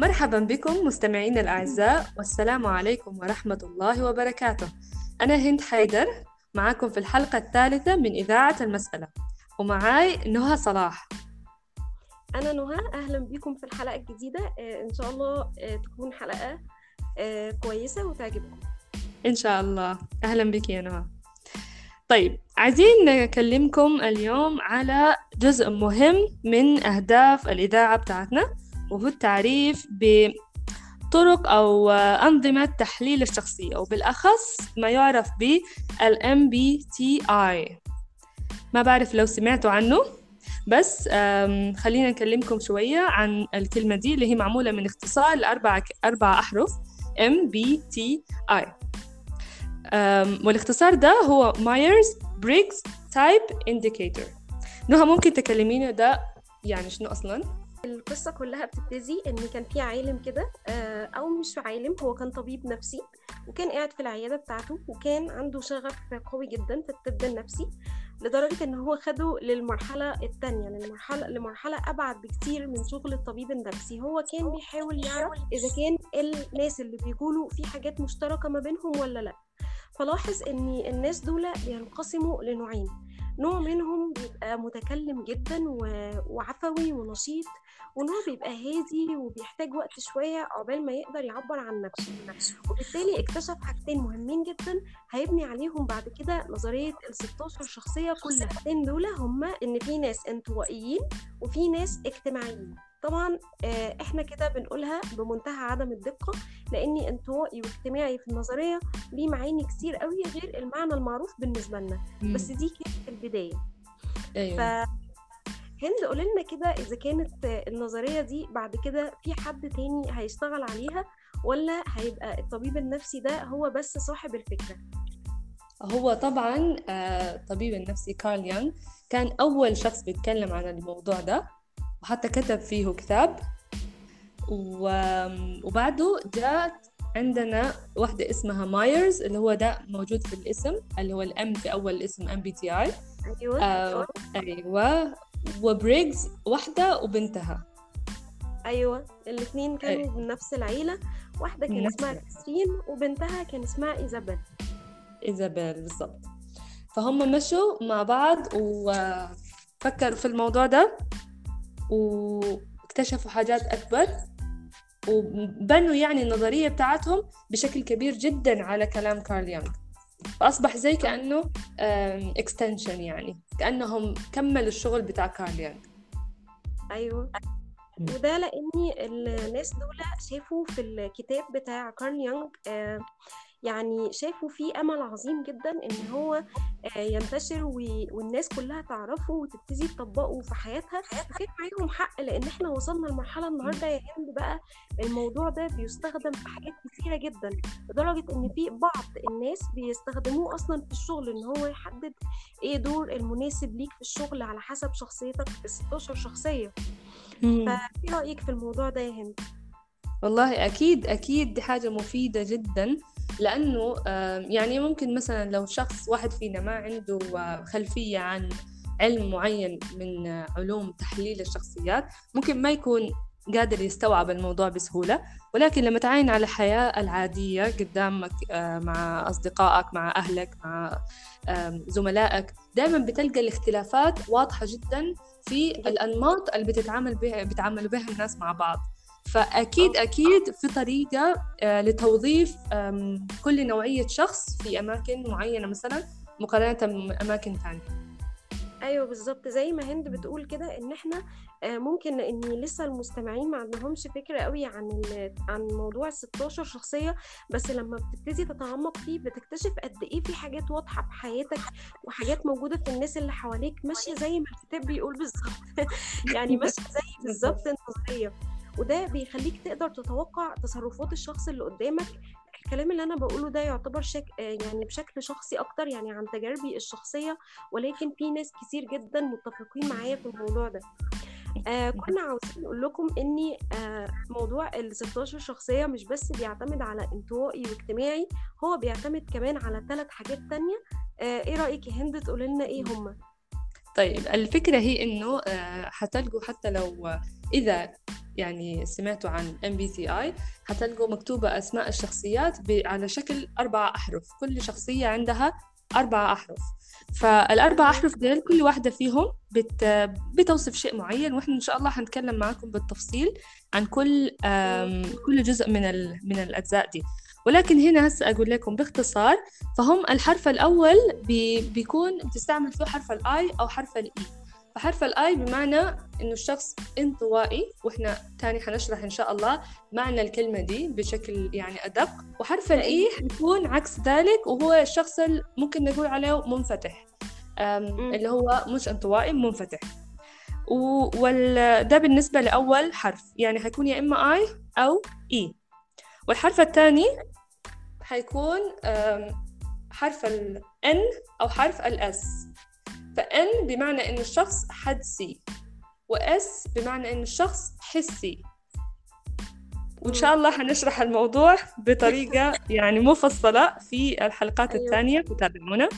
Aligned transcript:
مرحبا 0.00 0.38
بكم 0.38 0.86
مستمعينا 0.86 1.40
الأعزاء 1.40 2.06
والسلام 2.18 2.66
عليكم 2.66 3.18
ورحمة 3.18 3.58
الله 3.62 4.04
وبركاته. 4.04 4.68
أنا 5.20 5.34
هند 5.36 5.60
حيدر 5.60 6.06
معكم 6.54 6.88
في 6.88 7.00
الحلقة 7.00 7.38
الثالثة 7.38 7.96
من 7.96 8.10
إذاعة 8.10 8.56
المسألة. 8.60 9.08
ومعاي 9.58 10.16
نهى 10.16 10.56
صلاح. 10.56 11.08
أنا 12.34 12.52
نهى 12.52 12.78
أهلا 12.94 13.18
بكم 13.18 13.54
في 13.54 13.64
الحلقة 13.64 13.96
الجديدة. 13.96 14.40
آه، 14.58 14.82
إن 14.82 14.94
شاء 14.94 15.10
الله 15.10 15.52
آه، 15.60 15.76
تكون 15.76 16.12
حلقة 16.12 16.58
آه، 17.18 17.50
كويسة 17.50 18.06
وتعجبكم. 18.06 18.60
إن 19.26 19.34
شاء 19.34 19.60
الله. 19.60 19.98
أهلا 20.24 20.50
بك 20.50 20.70
يا 20.70 20.80
نهى. 20.80 21.04
طيب 22.08 22.38
عايزين 22.56 23.04
نكلمكم 23.04 24.00
اليوم 24.02 24.60
على 24.60 25.16
جزء 25.38 25.70
مهم 25.70 26.16
من 26.44 26.84
أهداف 26.84 27.48
الإذاعة 27.48 27.96
بتاعتنا. 27.96 28.56
وهو 28.90 29.06
التعريف 29.06 29.86
بطرق 29.90 31.48
أو 31.48 31.90
أنظمة 31.90 32.64
تحليل 32.64 33.22
الشخصية 33.22 33.76
وبالأخص 33.76 34.56
ما 34.78 34.90
يعرف 34.90 35.28
بال 35.40 36.16
MBTI 36.22 37.72
ما 38.74 38.82
بعرف 38.82 39.14
لو 39.14 39.26
سمعتوا 39.26 39.70
عنه 39.70 39.98
بس 40.66 41.08
خلينا 41.78 42.10
نكلمكم 42.10 42.60
شوية 42.60 42.98
عن 42.98 43.46
الكلمة 43.54 43.96
دي 43.96 44.14
اللي 44.14 44.26
هي 44.30 44.34
معمولة 44.34 44.72
من 44.72 44.86
اختصار 44.86 45.36
لأربع 45.36 45.82
أربع 46.04 46.38
أحرف 46.38 46.70
MBTI 47.20 48.66
والاختصار 50.44 50.94
ده 50.94 51.12
هو 51.26 51.52
مايرز 51.58 52.06
Briggs 52.38 52.82
Type 53.12 53.42
Indicator 53.68 54.24
نهى 54.88 55.04
ممكن 55.04 55.32
تكلمينا 55.32 55.90
ده 55.90 56.20
يعني 56.64 56.90
شنو 56.90 57.08
أصلا؟ 57.08 57.59
القصة 57.84 58.30
كلها 58.30 58.66
بتبتدي 58.66 59.22
إن 59.26 59.36
كان 59.36 59.64
في 59.64 59.80
عالم 59.80 60.18
كده 60.18 60.52
آه، 60.68 61.04
أو 61.04 61.28
مش 61.28 61.58
عالم 61.58 61.96
هو 62.02 62.14
كان 62.14 62.30
طبيب 62.30 62.66
نفسي 62.66 63.00
وكان 63.48 63.70
قاعد 63.70 63.92
في 63.92 64.00
العيادة 64.00 64.36
بتاعته 64.36 64.78
وكان 64.88 65.30
عنده 65.30 65.60
شغف 65.60 66.14
قوي 66.32 66.46
جدا 66.46 66.82
في 66.82 66.88
الطب 66.90 67.24
النفسي 67.24 67.68
لدرجة 68.22 68.64
إن 68.64 68.74
هو 68.74 68.96
خده 68.96 69.36
للمرحلة 69.42 70.22
التانية 70.22 70.68
للمرحلة 70.68 71.28
لمرحلة 71.28 71.76
أبعد 71.86 72.20
بكتير 72.20 72.66
من 72.66 72.84
شغل 72.90 73.12
الطبيب 73.12 73.50
النفسي. 73.50 74.00
هو 74.00 74.24
كان 74.32 74.50
بيحاول 74.50 75.06
يعرف 75.06 75.38
إذا 75.52 75.68
كان 75.76 76.22
الناس 76.54 76.80
اللي 76.80 76.96
بيقولوا 77.04 77.48
في 77.48 77.66
حاجات 77.66 78.00
مشتركة 78.00 78.48
ما 78.48 78.60
بينهم 78.60 79.00
ولا 79.00 79.18
لأ. 79.20 79.32
فلاحظ 79.98 80.42
إن 80.48 80.68
الناس 80.86 81.20
دول 81.20 81.46
بينقسموا 81.66 82.42
لنوعين. 82.42 82.86
نوع 83.40 83.60
منهم 83.60 84.12
بيبقى 84.12 84.58
متكلم 84.58 85.24
جدا 85.24 85.58
وعفوي 86.26 86.92
ونشيط 86.92 87.44
ونوع 87.96 88.14
بيبقى 88.26 88.50
هادي 88.50 89.16
وبيحتاج 89.16 89.74
وقت 89.74 90.00
شوية 90.00 90.38
عقبال 90.50 90.86
ما 90.86 90.92
يقدر 90.92 91.24
يعبر 91.24 91.58
عن 91.58 91.82
نفسه. 91.82 92.12
وبالتالي 92.70 93.20
اكتشف 93.20 93.56
حاجتين 93.62 93.98
مهمين 93.98 94.42
جدا 94.42 94.80
هيبني 95.10 95.44
عليهم 95.44 95.86
بعد 95.86 96.08
كده 96.18 96.46
نظرية 96.50 96.94
ال 97.10 97.14
16 97.14 97.62
شخصية 97.64 98.14
كلها 98.22 98.44
الحاجتين 98.44 98.82
دول 98.84 99.06
هما 99.06 99.54
إن 99.62 99.78
في 99.78 99.98
ناس 99.98 100.26
انطوائيين 100.26 101.00
وفي 101.40 101.68
ناس 101.68 102.00
اجتماعيين. 102.06 102.74
طبعا 103.02 103.38
آه، 103.64 103.96
إحنا 104.00 104.22
كده 104.22 104.48
بنقولها 104.48 105.00
بمنتهى 105.18 105.64
عدم 105.64 105.92
الدقة 105.92 106.32
لأني 106.72 107.08
انطوائي 107.08 107.60
واجتماعي 107.60 108.18
في 108.18 108.28
النظرية 108.28 108.80
ليه 109.12 109.28
معاني 109.28 109.64
كتير 109.64 109.96
قوي 109.96 110.22
غير 110.34 110.58
المعنى 110.58 110.94
المعروف 110.94 111.34
بالنسبة 111.38 111.78
لنا. 111.80 112.00
بس 112.34 112.42
دي 112.42 112.68
كانت 112.68 113.08
البداية. 113.08 113.54
أيوة. 114.36 114.56
ف 114.56 114.88
هند 115.82 116.04
قولي 116.08 116.22
لنا 116.22 116.42
كده 116.42 116.66
إذا 116.66 116.96
كانت 116.96 117.44
النظرية 117.44 118.20
دي 118.20 118.46
بعد 118.50 118.76
كده 118.84 119.12
في 119.24 119.34
حد 119.34 119.68
تاني 119.68 120.18
هيشتغل 120.18 120.62
عليها 120.62 121.04
ولا 121.44 121.82
هيبقى 121.96 122.40
الطبيب 122.40 122.76
النفسي 122.76 123.20
ده 123.20 123.42
هو 123.44 123.70
بس 123.70 123.98
صاحب 123.98 124.34
الفكرة؟ 124.34 124.76
هو 125.82 126.14
طبعا 126.14 126.76
الطبيب 126.88 127.74
آه، 127.74 127.76
النفسي 127.76 128.12
كارل 128.12 128.46
يانغ 128.46 128.70
كان 129.10 129.32
أول 129.40 129.76
شخص 129.76 130.02
بيتكلم 130.02 130.52
عن 130.52 130.64
الموضوع 130.64 131.20
ده. 131.20 131.59
وحتى 132.02 132.28
كتب 132.28 132.60
فيه 132.60 132.88
كتاب. 132.90 133.36
وبعده 135.64 136.20
جاءت 136.34 136.72
عندنا 137.16 137.74
واحدة 137.96 138.30
اسمها 138.30 138.64
مايرز 138.64 139.22
اللي 139.22 139.38
هو 139.38 139.54
ده 139.54 139.78
موجود 139.88 140.26
في 140.26 140.34
الاسم 140.34 140.74
اللي 140.98 141.12
هو 141.14 141.22
ال 141.22 141.38
M 141.38 141.54
في 141.54 141.72
أول 141.72 141.94
الاسم 141.94 142.28
MBTI 142.28 142.92
أيوة 143.42 143.64
آه 143.64 144.06
أيوة. 144.36 145.14
وبريجز 145.62 146.28
واحدة 146.44 147.02
وبنتها. 147.02 147.64
أيوة 148.66 149.06
الاثنين 149.26 149.76
كانوا 149.76 150.04
أيوة. 150.04 150.16
من 150.16 150.26
نفس 150.26 150.54
العيلة. 150.54 150.98
واحدة 151.40 151.66
كان 151.66 151.86
اسمها 151.86 152.12
كريستين 152.12 152.66
وبنتها 152.88 153.42
كان 153.42 153.62
اسمها 153.62 153.98
إيزابيل. 153.98 154.38
إيزابيل 155.28 155.74
بالضبط. 155.74 156.20
فهم 156.96 157.32
مشوا 157.32 157.84
مع 157.84 158.02
بعض 158.02 158.38
وفكروا 158.54 160.16
في 160.16 160.24
الموضوع 160.24 160.66
ده. 160.66 160.96
واكتشفوا 161.90 163.30
حاجات 163.30 163.62
أكبر 163.62 164.06
وبنوا 165.08 165.94
يعني 165.94 166.22
النظرية 166.22 166.68
بتاعتهم 166.68 167.22
بشكل 167.50 167.82
كبير 167.82 168.14
جدا 168.14 168.62
على 168.62 168.86
كلام 168.86 169.20
كارل 169.20 169.48
يونغ 169.48 169.70
فأصبح 170.40 170.76
زي 170.76 170.96
كأنه 170.96 171.50
extension 172.38 173.00
يعني 173.00 173.40
كأنهم 173.58 174.14
كملوا 174.32 174.68
الشغل 174.68 175.02
بتاع 175.02 175.26
كارل 175.26 175.60
يونغ 175.60 175.78
أيوه. 176.90 177.30
وده 178.00 178.38
لأني 178.38 179.06
الناس 179.06 179.72
دول 179.74 179.96
شافوا 180.30 180.64
في 180.64 180.80
الكتاب 180.80 181.44
بتاع 181.54 181.90
كارل 181.90 182.20
يونغ 182.20 182.48
آه 182.68 182.98
يعني 183.62 184.12
شافوا 184.12 184.48
فيه 184.48 184.72
أمل 184.80 185.02
عظيم 185.02 185.42
جدا 185.42 185.70
إن 185.70 186.10
هو 186.12 186.44
آه، 186.96 186.98
ينتشر 187.00 187.64
والناس 188.12 188.48
كلها 188.48 188.82
تعرفه 188.82 189.34
وتبتدي 189.34 189.88
تطبقه 189.88 190.40
في 190.40 190.54
حياتها. 190.54 190.98
وكان 190.98 191.46
معاهم 191.60 191.88
حق 191.88 192.20
لأن 192.20 192.42
إحنا 192.42 192.68
وصلنا 192.68 193.06
لمرحلة 193.06 193.48
النهارده 193.48 193.86
يا 193.86 193.96
هند 194.18 194.34
بقى 194.36 194.60
الموضوع 195.04 195.48
ده 195.48 195.66
بيستخدم 195.66 196.32
في 196.32 196.48
حاجات 196.48 196.72
كثيره 196.92 197.16
جدا 197.16 197.50
لدرجة 197.90 198.24
إن 198.32 198.48
في 198.54 198.70
بعض 198.70 199.04
الناس 199.30 199.58
بيستخدموه 199.74 200.54
أصلا 200.54 200.80
في 200.86 200.92
الشغل 200.92 201.28
إن 201.28 201.44
هو 201.44 201.66
يحدد 201.66 202.12
إيه 202.62 202.76
دور 202.76 203.12
المناسب 203.12 203.76
ليك 203.76 203.92
في 203.92 204.00
الشغل 204.00 204.42
على 204.42 204.60
حسب 204.60 204.90
شخصيتك 204.94 205.48
ال 205.64 205.70
16 205.70 206.14
شخصيه 206.14 206.72
فإيه 207.66 208.14
رأيك 208.14 208.40
في 208.40 208.48
الموضوع 208.48 208.88
ده 208.90 209.00
يا 209.00 209.10
هند؟ 209.10 209.40
والله 210.22 210.66
أكيد 210.66 211.06
أكيد 211.06 211.54
دي 211.54 211.62
حاجة 211.62 211.88
مفيدة 211.90 212.42
جدا. 212.42 212.96
لأنه 213.40 213.94
يعني 214.50 214.80
ممكن 214.80 215.14
مثلا 215.14 215.50
لو 215.50 215.66
شخص 215.66 216.08
واحد 216.08 216.30
فينا 216.32 216.60
ما 216.60 216.72
عنده 216.72 217.18
خلفية 217.64 218.18
عن 218.18 218.48
علم 219.00 219.30
معين 219.30 219.78
من 219.96 220.28
علوم 220.56 220.92
تحليل 220.92 221.40
الشخصيات 221.40 222.04
ممكن 222.34 222.62
ما 222.62 222.70
يكون 222.70 223.10
قادر 223.54 223.80
يستوعب 223.80 224.30
الموضوع 224.30 224.68
بسهولة. 224.68 225.22
ولكن 225.54 225.82
لما 225.84 225.98
تعاين 225.98 226.30
على 226.30 226.44
الحياة 226.44 227.00
العادية 227.00 227.64
قدامك 227.64 228.30
مع 228.84 229.30
أصدقائك 229.30 229.86
مع 229.94 230.12
أهلك 230.16 230.50
مع 230.64 230.98
زملائك 231.88 232.54
دائما 232.74 232.98
بتلقى 232.98 233.40
الاختلافات 233.40 234.28
واضحة 234.28 234.66
جدا 234.66 235.14
في 235.46 235.70
الأنماط 235.70 236.54
اللي 236.54 236.66
بتتعامل 236.66 237.14
بها 237.14 237.42
بيتعاملوا 237.42 237.90
بها 237.90 238.08
الناس 238.12 238.36
مع 238.36 238.52
بعض. 238.52 238.78
فأكيد 239.26 239.96
أكيد 239.96 240.50
في 240.60 240.68
طريقة 240.68 241.34
آه، 241.62 241.80
لتوظيف 241.80 242.56
كل 243.44 243.66
نوعية 243.66 244.06
شخص 244.06 244.62
في 244.62 244.80
أماكن 244.80 245.22
معينة 245.28 245.66
مثلا 245.66 246.04
مقارنة 246.40 247.08
بأماكن 247.08 247.56
ثانية 247.56 248.10
أيوه 248.82 249.06
بالظبط 249.06 249.48
زي 249.48 249.72
ما 249.72 249.84
هند 249.92 250.08
بتقول 250.08 250.44
كده 250.44 250.78
إن 250.78 250.92
إحنا 250.92 251.22
آه، 251.62 251.78
ممكن 251.78 252.20
إن 252.20 252.40
لسه 252.40 252.84
المستمعين 252.84 253.50
ما 253.50 253.58
عندهمش 253.58 254.08
فكرة 254.14 254.38
قوي 254.40 254.64
عن 254.64 255.02
عن 255.48 255.60
موضوع 255.60 256.08
ال 256.08 256.12
16 256.12 256.64
شخصية 256.64 257.16
بس 257.50 257.70
لما 257.70 257.96
بتبتدي 257.96 258.44
تتعمق 258.44 258.96
فيه 258.96 259.18
بتكتشف 259.18 259.72
قد 259.84 259.96
إيه 260.02 260.22
في 260.22 260.34
حاجات 260.34 260.70
واضحة 260.70 261.02
في 261.02 261.12
حياتك 261.12 261.60
وحاجات 262.04 262.46
موجودة 262.46 262.76
في 262.84 262.90
الناس 262.90 263.16
اللي 263.16 263.32
حواليك 263.32 263.74
ماشية 263.84 264.14
زي 264.14 264.40
ما 264.40 264.46
الكتاب 264.52 264.80
بيقول 264.86 265.14
بالظبط. 265.18 265.88
يعني 266.34 266.56
ماشية 266.56 266.82
زي 266.82 267.00
بالظبط. 267.24 267.62
النظريه 267.66 268.32
وده 268.78 269.06
بيخليك 269.06 269.60
تقدر 269.64 269.88
تتوقع 269.88 270.54
تصرفات 270.54 271.12
الشخص 271.12 271.48
اللي 271.48 271.64
قدامك. 271.64 272.06
الكلام 272.66 272.90
اللي 272.90 273.02
أنا 273.02 273.16
بقوله 273.16 273.48
ده 273.48 273.60
يعتبر 273.60 274.00
شك... 274.00 274.24
يعني 274.38 274.84
بشكل 274.84 275.22
شخصي 275.22 275.56
أكتر 275.56 275.88
يعني 275.88 276.12
عن 276.12 276.26
تجاربي 276.32 276.76
الشخصية 276.76 277.38
ولكن 277.72 278.12
في 278.18 278.30
ناس 278.30 278.52
كتير 278.62 278.84
جدا 278.92 279.20
متفقين 279.20 279.88
معايا 279.88 280.16
في 280.16 280.26
الموضوع 280.26 280.68
ده. 280.68 280.80
آه 281.66 281.90
كنا 282.06 282.20
عاوزين 282.20 282.62
نقول 282.62 282.82
لكم 282.82 283.06
إن 283.18 283.36
آه 283.78 284.08
موضوع 284.30 284.68
ال 284.76 284.96
16 284.96 285.38
شخصية 285.38 285.86
مش 285.86 286.04
بس 286.04 286.32
بيعتمد 286.32 286.82
على 286.82 287.08
انطوائي 287.12 287.62
واجتماعي 287.62 288.28
هو 288.64 288.76
بيعتمد 288.76 289.30
كمان 289.32 289.56
على 289.56 289.84
ثلاث 289.88 290.06
حاجات 290.10 290.38
تانية. 290.50 290.82
آه 291.20 291.44
إيه 291.46 291.62
رأيك 291.62 291.86
يا 291.86 291.92
هند؟ 291.92 292.22
تقول 292.22 292.40
لنا 292.40 292.64
إيه 292.64 292.84
هما؟ 292.86 293.16
طيب 293.96 294.18
الفكرة 294.18 294.78
هي 294.78 295.02
إنه 295.02 295.38
آه 295.38 295.90
حتلقوا 295.90 296.40
حتى 296.40 296.70
لو 296.70 297.08
إذا 297.54 297.90
يعني 298.36 298.86
سمعتوا 298.86 299.30
عن 299.30 299.54
MBTI 299.64 300.40
حتلقوا 300.64 301.10
مكتوبة 301.10 301.58
أسماء 301.58 301.88
الشخصيات 301.88 302.58
على 302.86 303.08
شكل 303.08 303.48
أربعة 303.60 303.94
أحرف. 303.96 304.28
كل 304.40 304.62
شخصية 304.62 305.06
عندها 305.06 305.52
أربعة 305.96 306.32
أحرف. 306.32 306.58
فالأربع 307.20 307.90
أحرف 307.90 308.18
ديل 308.18 308.40
كل 308.40 308.62
واحدة 308.62 308.90
فيهم 308.90 309.32
بت... 309.50 309.84
بتوصف 310.34 310.74
شيء 310.74 310.96
معين 310.96 311.32
وإحنا 311.32 311.54
إن 311.54 311.60
شاء 311.60 311.78
الله 311.78 311.90
حنتكلم 311.90 312.34
معكم 312.34 312.70
بالتفصيل 312.70 313.34
عن 313.74 313.86
كل 313.86 314.30
كل 315.26 315.42
جزء 315.42 315.70
من 315.70 315.84
ال... 315.84 316.20
من 316.24 316.38
الأجزاء 316.38 316.90
دي. 316.90 317.02
ولكن 317.46 317.80
هنا 317.80 318.06
هسه 318.06 318.30
أقول 318.30 318.50
لكم 318.50 318.76
باختصار 318.76 319.36
فهم 319.78 320.02
الحرف 320.10 320.48
الأول 320.48 320.96
بي... 321.24 321.60
بيكون 321.60 322.18
بتستعمل 322.18 322.72
فيه 322.72 322.84
حرف 322.84 323.12
ال 323.12 323.31
I 323.31 323.50
أو 323.60 323.68
حرف 323.68 323.96
ال 323.96 324.18
E 324.18 324.39
فحرف 324.74 325.04
ال 325.04 325.19
I 325.19 325.34
بمعنى 325.34 325.80
إنه 326.20 326.32
الشخص 326.32 326.74
انطوائي 326.98 327.72
وإحنا 327.84 328.18
تاني 328.38 328.60
حنشرح 328.60 329.02
إن 329.02 329.10
شاء 329.10 329.32
الله 329.32 329.62
معنى 329.92 330.20
الكلمة 330.20 330.60
دي 330.60 330.88
بشكل 330.88 331.50
يعني 331.54 331.84
أدق. 331.84 332.08
وحرف 332.40 332.72
ال 332.72 332.90
E 332.90 333.08
حيكون 333.18 333.66
عكس 333.66 334.00
ذلك 334.00 334.46
وهو 334.46 334.72
الشخص 334.72 335.18
اللي 335.18 335.42
ممكن 335.58 335.84
نقول 335.84 336.06
عليه 336.06 336.46
منفتح. 336.46 337.06
اللي 337.58 338.28
هو 338.28 338.64
مش 338.68 338.88
انطوائي 338.88 339.32
منفتح. 339.32 339.80
وده 340.68 341.98
بالنسبة 341.98 342.40
لأول 342.40 342.92
حرف. 342.92 343.22
يعني 343.36 343.58
حيكون 343.58 343.86
يا 343.86 343.98
إما 343.98 344.36
I 344.36 344.48
أو 344.78 345.02
E. 345.34 345.52
والحرف 346.28 346.60
الثاني 346.60 347.06
حيكون 348.02 348.60
حرف 349.90 350.26
ال 350.26 350.62
N 350.86 350.98
أو 351.40 351.48
حرف 351.48 351.80
ال 351.80 352.14
S. 352.14 352.18
فإن 353.20 353.66
بمعنى 353.66 354.10
إن 354.10 354.18
الشخص 354.18 354.70
حدسي 354.70 355.40
وإس 356.08 356.68
بمعنى 356.74 357.12
إن 357.12 357.22
الشخص 357.22 357.72
حسي 357.80 358.42
وإن 360.02 360.14
شاء 360.14 360.34
الله 360.34 360.50
حنشرح 360.50 361.00
الموضوع 361.00 361.56
بطريقة 361.78 362.52
يعني 362.70 363.00
مفصلة 363.00 363.78
في 363.78 364.26
الحلقات 364.26 364.70
أيوة. 364.70 364.84
الثانية 364.84 365.22
فتابعونا 365.22 365.88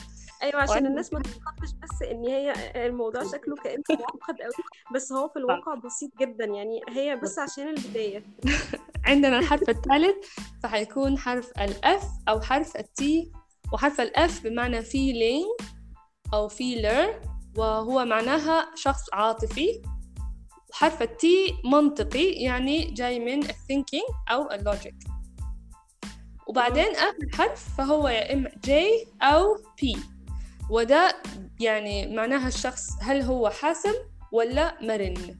أيوه 0.43 0.61
عشان 0.61 0.75
وأنا... 0.75 0.87
الناس 0.87 1.13
ما 1.13 1.19
تتخطش 1.19 1.71
بس 1.83 2.01
إن 2.01 2.25
هي 2.25 2.53
الموضوع 2.87 3.23
شكله 3.33 3.55
كأنه 3.55 3.83
معقد 3.89 4.41
قوي 4.41 4.65
بس 4.93 5.11
هو 5.11 5.27
في 5.27 5.39
الواقع 5.39 5.75
بسيط 5.75 6.11
جدا 6.19 6.45
يعني 6.45 6.81
هي 6.89 7.15
بس 7.15 7.39
عشان 7.39 7.67
البداية. 7.67 8.23
عندنا 9.07 9.39
الحرف 9.39 9.69
الثالث 9.69 10.27
فحيكون 10.63 11.17
حرف 11.17 11.51
ال 11.59 11.81
F 11.81 12.03
أو 12.29 12.41
حرف 12.41 12.77
ال 12.77 13.04
T 13.04 13.31
وحرف 13.73 14.01
ال 14.01 14.22
F 14.22 14.43
بمعنى 14.43 14.81
feeling 14.81 15.73
أو 16.33 16.47
feeler 16.47 17.21
وهو 17.57 18.05
معناها 18.05 18.71
شخص 18.75 19.13
عاطفي. 19.13 19.81
حرف 20.73 21.01
ال 21.01 21.28
T 21.28 21.55
منطقي 21.65 22.31
يعني 22.31 22.91
جاي 22.91 23.19
من 23.19 23.43
thinking 23.43 24.31
أو 24.31 24.51
ال 24.51 24.58
logic 24.58 24.95
وبعدين 26.47 26.95
آخر 26.95 27.27
حرف 27.33 27.75
فهو 27.77 28.07
يا 28.07 28.33
إما 28.33 28.49
J 28.49 28.71
أو 29.21 29.55
P. 29.55 29.97
وده 30.69 31.15
يعني 31.59 32.15
معناها 32.15 32.47
الشخص 32.47 32.89
هل 33.01 33.21
هو 33.21 33.49
حاسم 33.49 33.93
ولا 34.31 34.77
مرن. 34.81 35.39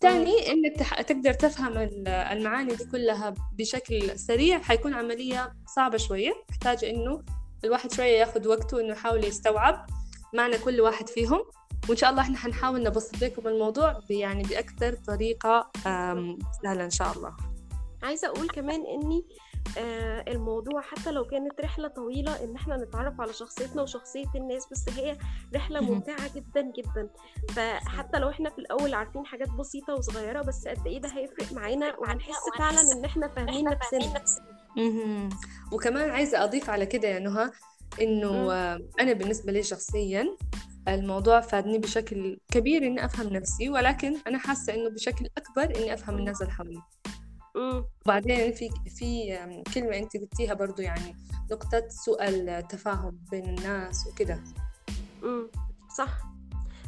تاني 0.00 0.52
انك 0.52 1.06
تقدر 1.08 1.32
تفهم 1.32 1.72
المعاني 2.06 2.74
دي 2.74 2.84
كلها 2.84 3.34
بشكل 3.58 4.18
سريع. 4.18 4.58
حيكون 4.58 4.94
عملية 4.94 5.52
صعبة 5.76 5.96
شوية. 5.96 6.32
تحتاج 6.48 6.84
إنه 6.84 7.22
الواحد 7.64 7.92
شوية 7.92 8.18
ياخد 8.18 8.46
وقته 8.46 8.80
إنه 8.80 8.92
يحاول 8.92 9.24
يستوعب 9.24 9.86
معنى 10.34 10.58
كل 10.58 10.80
واحد 10.80 11.08
فيهم. 11.08 11.44
وإن 11.88 11.96
شاء 11.96 12.10
الله 12.10 12.22
إحنا 12.22 12.36
حنحاول 12.38 12.82
نبسط 12.82 13.22
لكم 13.22 13.48
الموضوع 13.48 14.00
يعني 14.10 14.42
بأكثر 14.42 14.94
طريقة 14.94 15.70
سهلة 16.62 16.84
إن 16.84 16.90
شاء 16.90 17.12
الله. 17.12 17.36
عايزة 18.02 18.28
أقول 18.28 18.48
كمان 18.48 18.86
إني 18.86 19.24
آه 19.78 20.24
الموضوع 20.28 20.80
حتى 20.80 21.10
لو 21.10 21.24
كانت 21.24 21.60
رحلة 21.60 21.88
طويلة 21.88 22.44
إن 22.44 22.56
إحنا 22.56 22.76
نتعرف 22.76 23.20
على 23.20 23.32
شخصيتنا 23.32 23.82
وشخصية 23.82 24.30
الناس 24.34 24.66
بس 24.72 24.84
هي 24.88 25.18
رحلة 25.54 25.80
ممتعة 25.80 26.34
جدا 26.34 26.72
جدا. 26.76 27.08
فحتى 27.54 28.18
لو 28.18 28.30
إحنا 28.30 28.50
في 28.50 28.58
الأول 28.58 28.94
عارفين 28.94 29.26
حاجات 29.26 29.48
بسيطة 29.48 29.94
وصغيرة 29.94 30.42
بس 30.42 30.68
قد 30.68 30.86
إيه 30.86 31.00
ده 31.00 31.08
هيفرق 31.08 31.52
معانا 31.52 31.96
وهنحس 31.98 32.36
فعلا 32.58 32.80
إن 32.92 33.04
إحنا 33.04 33.28
فاهمين 33.28 33.64
نفسنا. 33.64 34.24
وكمان 35.72 36.10
عايزة 36.10 36.44
أضيف 36.44 36.70
على 36.70 36.86
كده 36.86 37.08
يا 37.08 37.18
نهى 37.18 37.50
إنه 38.00 38.52
أنا 39.00 39.12
بالنسبة 39.12 39.52
لي 39.52 39.62
شخصيا 39.62 40.36
الموضوع 40.88 41.40
فادني 41.40 41.78
بشكل 41.78 42.38
كبير 42.52 42.86
إني 42.86 43.04
أفهم 43.04 43.28
نفسي 43.32 43.68
ولكن 43.70 44.16
أنا 44.26 44.38
حاسة 44.38 44.74
إنه 44.74 44.90
بشكل 44.90 45.26
أكبر 45.38 45.76
إني 45.78 45.94
أفهم 45.94 46.18
الناس 46.18 46.42
اللي 46.42 46.52
حولي 46.52 46.82
وبعدين 48.06 48.52
في 48.52 48.70
في 48.96 49.38
كلمة 49.74 49.96
أنت 49.96 50.16
قلتيها 50.16 50.54
برضو 50.54 50.82
يعني 50.82 51.16
نقطة 51.50 51.88
سوء 51.88 52.28
التفاهم 52.28 53.20
بين 53.30 53.44
الناس 53.44 54.06
وكده. 54.06 54.44
صح. 55.98 56.35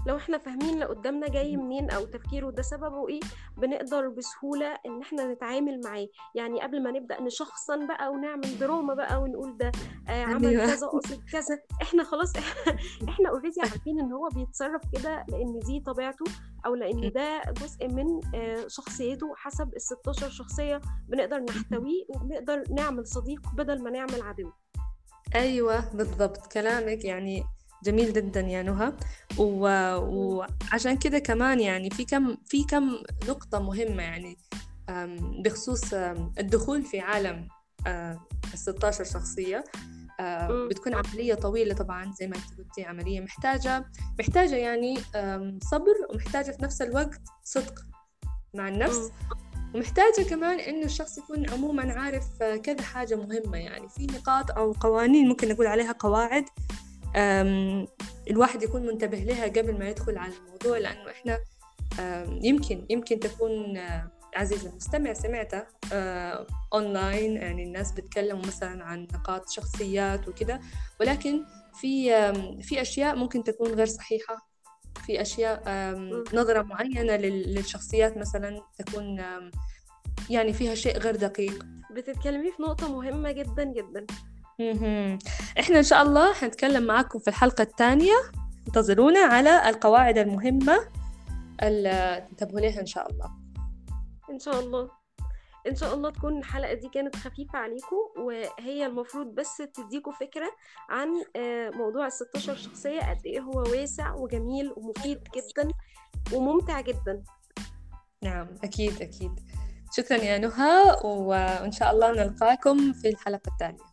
لو 0.08 0.16
إحنا 0.16 0.38
فاهمين 0.38 0.75
اللي 0.75 0.84
قدامنا 0.84 1.28
جاي 1.28 1.56
منين 1.56 1.90
أو 1.90 2.05
تفكيره 2.05 2.50
ده 2.50 2.62
سببه 2.62 3.08
إيه؟ 3.08 3.20
بنقدر 3.56 4.08
بسهولة 4.08 4.78
إن 4.87 5.02
إحنا 5.02 5.32
نتعامل 5.32 5.81
معاه. 5.84 6.08
يعني 6.34 6.62
قبل 6.62 6.82
ما 6.82 6.90
نبدأ 6.90 7.22
نشخصن 7.22 7.87
بقى 7.87 8.10
ونعمل 8.12 8.58
دراما 8.58 8.94
بقى 8.94 9.22
ونقول 9.22 9.56
ده 9.56 9.72
آه 10.08 10.25
عمل 10.25 10.46
أيوة. 10.46 10.66
كذا 10.66 10.87
قصد 10.87 11.22
كذا. 11.32 11.58
إحنا 11.82 12.05
خلاص 12.05 12.32
إحنا 13.08 13.28
اوريدي 13.28 13.60
عارفين 13.60 14.00
إن 14.00 14.12
هو 14.12 14.28
بيتصرف 14.28 14.82
كده 14.93 15.25
لأن 15.28 15.58
دي 15.58 15.81
طبيعته 15.81 16.25
أو 16.66 16.75
لأن 16.75 17.12
ده 17.12 17.43
جزء 17.62 17.88
من 17.88 18.20
آه 18.34 18.66
شخصيته 18.69 19.34
حسب 19.37 19.75
ال 19.75 19.82
16 19.82 20.31
شخصية 20.31 20.81
بنقدر 21.08 21.38
نحتويه 21.38 22.04
وبنقدر 22.08 22.64
نعمل 22.70 23.06
صديق 23.06 23.40
بدل 23.56 23.82
ما 23.82 23.90
نعمل 23.90 24.22
عدو. 24.22 24.50
أيوه 25.34 25.94
بالضبط 25.94 26.52
كلامك. 26.52 27.04
يعني 27.04 27.44
جميل 27.84 28.12
جدا 28.12 28.40
يا 28.40 28.62
نهى. 28.62 28.92
و... 29.38 29.69
وعشان 29.96 30.96
كده 30.96 31.19
كمان 31.19 31.60
يعني 31.60 31.90
في 31.90 32.04
كم 32.04 32.36
في 32.46 32.64
كم 32.64 32.90
نقطة 33.28 33.58
مهمة 33.58 34.02
يعني 34.02 34.38
بخصوص 35.44 35.94
الدخول 36.38 36.82
في 36.82 37.00
عالم 37.00 37.48
ال 37.86 38.19
16 38.54 39.04
شخصية. 39.04 39.64
بتكون 40.70 40.94
عملية 40.94 41.34
طويلة 41.34 41.75
طبعا 41.75 42.12
زي 42.20 42.26
ما 42.26 42.36
انت 42.36 42.58
قلتي 42.58 42.84
عملية 42.84 43.20
محتاجة 43.20 43.84
محتاجة 44.19 44.56
يعني 44.56 44.98
صبر 45.62 45.94
ومحتاجة 46.10 46.50
في 46.50 46.62
نفس 46.62 46.82
الوقت 46.82 47.20
صدق 47.44 47.80
مع 48.54 48.68
النفس. 48.68 49.11
ومحتاجة 49.75 50.23
كمان 50.30 50.61
إنه 50.61 50.85
الشخص 50.85 51.18
يكون 51.18 51.50
عموما 51.50 51.92
عارف 51.92 52.42
كذا 52.42 52.82
حاجة 52.82 53.14
مهمة 53.14 53.58
يعني. 53.58 53.88
في 53.88 54.06
نقاط 54.06 54.50
أو 54.50 54.73
قوانين 54.73 55.28
ممكن 55.28 55.49
نقول 55.49 55.66
عليها 55.66 55.92
قواعد 55.92 56.44
الواحد 58.30 58.62
يكون 58.62 58.87
منتبه 58.87 59.18
لها 59.18 59.44
قبل 59.44 59.78
ما 59.78 59.88
يدخل 59.88 60.18
على 60.18 60.32
الموضوع 60.32 60.78
لأنه 60.78 61.10
إحنا 61.10 61.38
يمكن 62.42 62.87
يمكن 62.90 63.20
تكون 63.20 63.76
آه، 63.76 64.10
عزيز 64.34 64.66
المستمع 64.66 65.12
سمعته 65.12 65.62
أونلاين 66.75 67.37
يعني 67.37 67.64
الناس 67.64 67.92
بتكلموا 67.92 68.46
مثلا 68.46 68.84
عن 68.84 69.02
نقاط 69.14 69.48
شخصيات 69.50 70.28
وكده 70.28 70.60
ولكن 71.00 71.44
في 71.80 72.10
في 72.62 72.80
أشياء 72.80 73.16
ممكن 73.16 73.44
تكون 73.44 73.68
غير 73.75 73.87
صحيحة. 73.87 74.48
في 75.06 75.20
أشياء 75.20 75.62
نظرة 76.34 76.62
معينة 76.62 77.16
للشخصيات 77.16 78.16
مثلا 78.16 78.62
تكون 78.78 79.22
يعني 80.30 80.52
فيها 80.52 80.75
شيء 80.75 80.98
غير 80.98 81.16
دقيق. 81.16 81.66
بتتكلمي 81.90 82.52
في 82.52 82.62
نقطة 82.62 82.92
مهمة 82.92 83.32
جدا 83.32 83.64
جدا. 83.64 84.06
إحنا 84.60 85.78
إن 85.78 85.82
شاء 85.82 86.02
الله 86.02 86.32
حنتكلم 86.32 86.82
معاكم 86.82 87.18
في 87.18 87.28
الحلقة 87.28 87.62
الثانية. 87.62 88.14
انتظرونا 88.68 89.20
على 89.20 89.68
القواعد 89.68 90.18
المهمة 90.18 90.88
اللي 91.62 92.26
تنتبهوا 92.30 92.60
لها 92.60 92.80
إن 92.80 92.86
شاء 92.86 93.10
الله. 93.10 93.30
إن 94.30 94.38
شاء 94.38 94.60
الله. 94.60 94.90
إن 95.68 95.76
شاء 95.76 95.94
الله 95.94 96.10
تكون 96.10 96.38
الحلقة 96.38 96.74
دي 96.74 96.88
كانت 96.88 97.16
خفيفة 97.16 97.58
عليكم 97.58 97.96
وهي 98.16 98.86
المفروض 98.86 99.26
بس 99.26 99.56
تديكم 99.56 100.12
فكرة 100.12 100.50
عن 100.90 101.08
آه، 101.36 101.70
موضوع 101.70 102.06
ال 102.06 102.12
16 102.12 102.54
شخصية 102.56 103.00
قد 103.00 103.26
إيه 103.26 103.40
هو 103.40 103.60
واسع 103.60 104.14
وجميل 104.14 104.72
ومفيد 104.76 105.18
جدا 105.36 105.68
وممتع 106.32 106.80
جدا. 106.80 107.22
نعم 108.22 108.48
أكيد 108.64 109.02
أكيد. 109.02 109.40
شكرا 109.92 110.16
يا 110.16 110.38
نهى 110.38 110.96
وإن 111.04 111.72
شاء 111.72 111.90
الله 111.92 112.12
نلقاكم 112.12 112.92
في 112.92 113.08
الحلقة 113.08 113.48
التالية 113.48 113.88